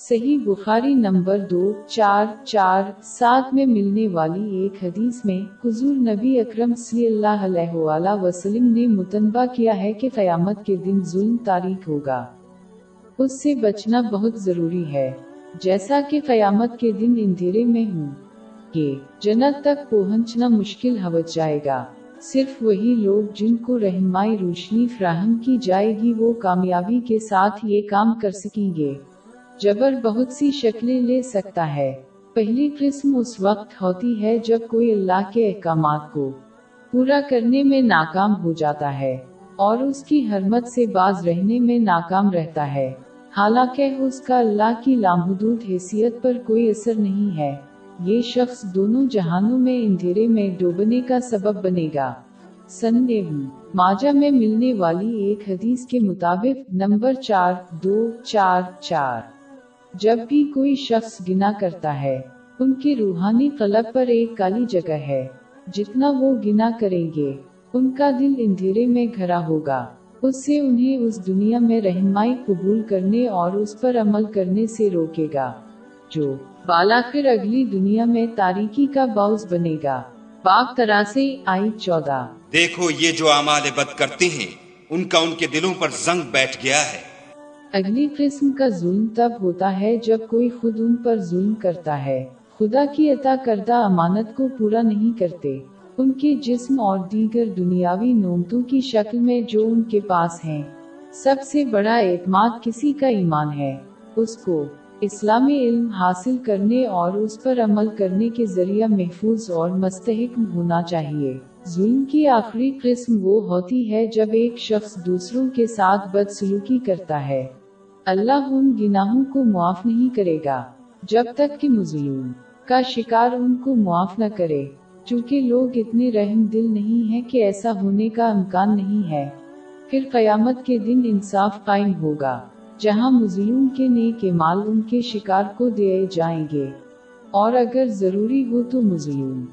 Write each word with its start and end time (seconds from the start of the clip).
صحیح 0.00 0.38
بخاری 0.44 0.94
نمبر 0.94 1.38
دو، 1.50 1.72
چار 1.86 2.26
چار، 2.44 2.82
سات 3.02 3.54
میں 3.54 3.66
ملنے 3.66 4.08
والی 4.08 4.56
ایک 4.56 4.84
حدیث 4.84 5.24
میں 5.24 5.40
حضور 5.64 5.94
نبی 5.94 6.40
اکرم 6.40 6.74
صلی 6.74 7.06
اللہ 7.06 7.36
علیہ 7.40 7.74
وآلہ 7.74 8.22
وسلم 8.22 8.64
نے 8.64 8.86
متنبہ 8.86 9.44
کیا 9.54 9.76
ہے 9.76 9.92
کہ 9.92 10.08
قیامت 10.14 10.66
کے 10.66 10.76
دن 10.76 11.00
ظلم 11.04 11.36
تاریخ 11.44 11.88
ہوگا۔ 11.88 12.26
اس 13.18 13.42
سے 13.42 13.54
بچنا 13.54 14.00
بہت 14.00 14.38
ضروری 14.38 14.84
ہے۔ 14.92 15.10
جیسا 15.60 16.00
کہ 16.10 16.20
قیامت 16.26 16.78
کے 16.80 16.92
دن 16.92 17.14
اندھیرے 17.18 17.64
میں 17.64 17.84
ہوں 17.94 18.10
کہ 18.72 18.94
جنت 19.20 19.64
تک 19.64 19.90
پہنچنا 19.90 20.48
مشکل 20.48 20.96
ہو 20.98 21.20
جائے 21.20 21.58
گا۔ 21.66 21.84
صرف 22.20 22.62
وہی 22.62 22.94
لوگ 22.98 23.22
جن 23.34 23.56
کو 23.56 23.78
رہنمائی 23.78 24.38
روشنی 24.38 24.86
فراہم 24.86 25.34
کی 25.34 25.56
جائے 25.56 25.98
گی 26.02 26.12
وہ 26.12 26.32
کامیابی 26.32 27.00
کے 27.00 27.18
ساتھ 27.18 27.66
یہ 27.66 27.82
کام 27.90 28.12
کر 28.22 28.30
سکیں 28.30 28.74
گے۔ 28.74 28.94
جبر 29.60 29.94
بہت 30.04 30.32
سی 30.32 30.50
شکلیں 30.50 31.00
لے 31.00 31.22
سکتا 31.22 31.76
ہے۔ 31.76 31.92
پہلی 32.34 32.70
قسم 32.78 33.16
اس 33.16 33.40
وقت 33.40 33.82
ہوتی 33.82 34.22
ہے 34.22 34.38
جب 34.38 34.58
کوئی 34.70 34.92
اللہ 34.92 35.30
کے 35.32 35.48
احکامات 35.48 36.12
کو 36.12 36.30
پورا 36.90 37.20
کرنے 37.30 37.62
میں 37.62 37.82
ناکام 37.82 38.42
ہو 38.42 38.52
جاتا 38.52 39.00
ہے 39.00 39.16
اور 39.56 39.78
اس 39.78 40.04
کی 40.04 40.26
حرمت 40.26 40.68
سے 40.68 40.86
باز 40.86 41.28
رہنے 41.28 41.58
میں 41.58 41.78
ناکام 41.78 42.30
رہتا 42.30 42.74
ہے۔ 42.74 42.92
حالانکہ 43.36 43.94
اس 43.98 44.20
کا 44.20 44.38
اللہ 44.38 44.72
کی 44.84 44.94
لامحدود 44.94 45.62
حیثیت 45.68 46.22
پر 46.22 46.32
کوئی 46.46 46.70
اثر 46.70 46.92
نہیں 46.96 47.38
ہے۔ 47.38 47.56
یہ 48.04 48.20
شخص 48.20 48.74
دونوں 48.74 49.06
جہانوں 49.06 49.58
میں 49.58 49.82
اندھیرے 49.82 50.28
میں 50.28 50.48
ڈوبنے 50.58 51.00
کا 51.00 51.20
سبب 51.20 51.64
بنے 51.64 51.88
گا۔ 51.94 52.14
سن 52.68 53.06
ماجہ 53.74 54.08
میں 54.08 54.30
ملنے 54.30 54.74
والی 54.74 55.16
ایک 55.16 55.40
حدیث 55.48 55.86
کے 55.86 56.00
مطابق 56.00 56.74
نمبر 56.74 57.12
چار، 57.12 57.52
دو، 57.84 58.10
چار 58.24 58.62
چار۔ 58.80 59.37
جب 59.94 60.18
بھی 60.28 60.44
کوئی 60.44 60.74
شخص 60.74 61.28
گنا 61.28 61.52
کرتا 61.60 62.02
ہے، 62.02 62.20
ان 62.58 62.74
کی 62.74 62.96
روحانی 62.96 63.48
قلب 63.48 63.94
پر 63.94 64.06
ایک 64.06 64.36
کالی 64.36 64.64
جگہ 64.68 64.92
ہے۔ 64.92 65.26
جتنا 65.74 66.10
وہ 66.10 66.34
گنا 66.34 66.70
کریں 66.80 67.10
گے، 67.16 67.32
ان 67.72 67.90
کا 67.90 68.10
دل 68.10 68.32
اندھیرے 68.38 68.86
میں 68.86 69.06
گھرا 69.16 69.46
ہوگا۔ 69.46 69.86
اس 70.22 70.44
سے 70.44 70.60
انہیں 70.60 70.96
اس 70.96 71.26
دنیا 71.26 71.58
میں 71.58 71.80
رہنمائی 71.80 72.34
قبول 72.46 72.82
کرنے 72.82 73.28
اور 73.28 73.52
اس 73.52 73.80
پر 73.80 73.96
عمل 74.00 74.24
کرنے 74.24 74.66
سے 74.66 74.90
روکے 74.90 75.26
گا، 75.34 75.52
جو 76.10 76.34
بالاخر 76.66 77.26
اگلی 77.26 77.64
دنیا 77.64 78.04
میں 78.04 78.26
تاریکی 78.36 78.86
کا 78.86 79.04
باؤس 79.04 79.52
بنے 79.52 79.76
گا۔ 79.82 80.02
پاک 80.42 80.76
طرح 80.76 81.02
سے 81.02 81.36
آئی 81.44 81.70
چودہ۔ 81.80 82.26
دیکھو 82.52 82.90
یہ 83.00 83.12
جو 83.18 83.32
اعمال 83.32 83.62
بد 83.76 83.98
کرتے 83.98 84.24
ہیں، 84.24 84.54
ان 84.90 85.04
کا 85.04 85.18
ان 85.18 85.32
کے 85.38 85.46
دلوں 85.46 85.74
پر 85.78 85.88
زنگ 85.88 86.20
بیٹھ 86.32 86.64
گیا 86.64 86.78
ہے۔ 86.78 87.07
اگلی 87.72 88.08
قسم 88.16 88.52
کا 88.52 88.68
ظلم 88.68 89.06
تب 89.14 89.32
ہوتا 89.42 89.80
ہے 89.80 89.96
جب 89.96 90.18
کوئی 90.30 90.48
خود 90.48 90.80
ان 90.80 90.96
پر 90.96 91.16
ظلم 91.16 91.54
کرتا 91.54 92.06
ہے۔ 92.06 92.24
خدا 92.58 92.84
کی 92.96 93.10
عطا 93.10 93.34
کردہ 93.44 93.72
امانت 93.72 94.36
کو 94.36 94.48
پورا 94.58 94.82
نہیں 94.82 95.18
کرتے۔ 95.18 95.58
ان 95.98 96.12
کے 96.12 96.34
جسم 96.34 96.80
اور 96.80 96.98
دیگر 97.12 97.44
دنیاوی 97.56 98.12
نومتوں 98.12 98.62
کی 98.62 98.80
شکل 98.80 99.18
میں 99.18 99.40
جو 99.40 99.66
ان 99.66 99.82
کے 99.82 100.00
پاس 100.00 100.44
ہیں۔ 100.44 100.62
سب 101.12 101.34
سے 101.44 101.64
بڑا 101.64 101.96
اعتماد 101.96 102.48
کسی 102.62 102.92
کا 102.92 103.06
ایمان 103.06 103.52
ہے۔ 103.52 103.76
اس 104.16 104.36
کو 104.36 104.64
اسلامی 105.00 105.58
علم 105.58 105.88
حاصل 105.88 106.36
کرنے 106.36 106.86
اور 106.86 107.12
اس 107.12 107.42
پر 107.42 107.58
عمل 107.64 107.88
کرنے 107.98 108.28
کے 108.28 108.46
ذریعہ 108.46 108.86
محفوظ 108.86 109.50
اور 109.50 109.70
مستحق 109.70 110.40
ہونا 110.54 110.82
چاہیے۔ 110.82 111.38
ظلم 111.68 112.04
کی 112.04 112.26
آخری 112.26 112.78
قسم 112.82 113.18
وہ 113.22 113.48
ہوتی 113.48 113.92
ہے 113.92 114.06
جب 114.06 114.26
ایک 114.32 114.58
شخص 114.58 115.06
دوسروں 115.06 115.48
کے 115.54 115.66
ساتھ 115.66 116.08
بد 116.12 116.30
سلوکی 116.30 116.78
کرتا 116.78 117.28
ہے۔ 117.28 117.46
اللہ 118.08 118.48
ان 118.50 118.72
گناہوں 118.80 119.24
کو 119.32 119.44
معاف 119.44 119.86
نہیں 119.86 120.16
کرے 120.16 120.38
گا، 120.44 120.64
جب 121.02 121.24
تک 121.36 121.60
کہ 121.60 121.68
مظلوم 121.68 122.32
کا 122.64 122.82
شکار 122.82 123.32
ان 123.32 123.56
کو 123.56 123.74
معاف 123.74 124.18
نہ 124.18 124.24
کرے، 124.36 124.66
چونکہ 125.04 125.40
لوگ 125.40 125.68
اتنے 125.74 126.10
رحم 126.10 126.42
دل 126.42 126.72
نہیں 126.72 127.10
ہیں 127.10 127.22
کہ 127.28 127.44
ایسا 127.44 127.72
ہونے 127.82 128.08
کا 128.08 128.28
امکان 128.28 128.76
نہیں 128.76 129.10
ہے۔ 129.10 129.28
پھر 129.90 130.00
قیامت 130.12 130.66
کے 130.66 130.78
دن 130.78 131.02
انصاف 131.04 131.64
قائم 131.64 131.94
ہوگا، 131.94 132.40
جہاں 132.78 133.10
مظلوم 133.10 133.68
کے 133.76 133.88
نیک 133.88 134.24
مال 134.24 134.58
ان 134.66 134.80
کے 134.80 135.00
شکار 135.00 135.44
کو 135.56 135.68
دیے 135.68 136.06
جائیں 136.10 136.46
گے۔ 136.52 136.66
اور 137.30 137.52
اگر 137.52 137.84
ضروری 137.86 138.50
ہو 138.50 138.62
تو 138.62 138.82
مظلوم 138.82 139.44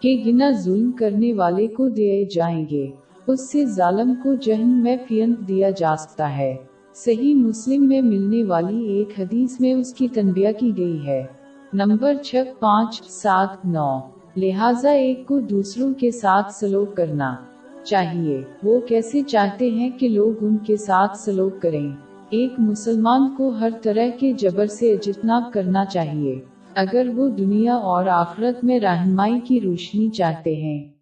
کے 0.00 0.22
گنا 0.26 0.50
ظلم 0.50 0.92
کرنے 0.92 1.32
والے 1.32 1.66
کو 1.66 1.88
دیے 1.88 2.24
جائیں 2.24 2.64
گے، 2.70 2.90
اس 3.26 3.52
سے 3.52 3.64
ظالم 3.64 4.14
کو 4.22 4.34
جہن 4.34 4.68
میں 4.68 4.96
پھینک 5.08 5.48
دیا 5.48 5.70
جا 5.70 5.96
سکتا 5.96 6.36
ہے۔ 6.36 6.56
صحیح 6.96 7.34
مسلم 7.34 7.88
میں 7.88 8.00
ملنے 8.00 8.44
والی 8.44 8.84
ایک 8.84 9.20
حدیث 9.20 9.60
میں 9.60 9.74
اس 9.74 9.94
کی 9.94 10.08
تنبیہ 10.08 10.48
کی 10.58 10.72
گئی 10.76 11.06
ہے۔ 11.06 11.24
نمبر 11.72 12.14
چھ 12.14 12.42
پانچ 12.58 13.02
سات 13.02 13.64
نو۔ 13.64 13.98
لہٰذا 14.36 14.90
ایک 14.90 15.26
کو 15.26 15.40
دوسروں 15.40 15.94
کے 15.94 16.10
ساتھ 16.10 16.52
سلوک 16.52 16.96
کرنا 16.96 17.36
چاہیے۔ 17.84 18.42
وہ 18.62 18.80
کیسے 18.80 19.22
چاہتے 19.22 19.70
ہیں 19.70 19.90
کہ 19.90 20.08
لوگ 20.08 20.44
ان 20.44 20.56
کے 20.56 20.76
ساتھ 20.76 21.16
سلوک 21.16 21.62
کریں؟ 21.62 21.90
ایک 22.30 22.52
مسلمان 22.58 23.36
کو 23.36 23.48
ہر 23.48 23.70
طرح 23.82 24.08
کے 24.20 24.32
جبر 24.32 24.66
سے 24.66 24.92
اجتناب 24.92 25.42
کرنا 25.52 25.84
چاہیے۔ 25.84 26.40
اگر 26.74 27.06
وہ 27.16 27.28
دنیا 27.28 27.74
اور 27.74 28.06
آخرت 28.06 28.64
میں 28.64 28.80
رہنمائی 28.80 29.40
کی 29.44 29.60
روشنی 29.60 30.08
چاہتے 30.08 30.54
ہیں۔ 30.54 30.93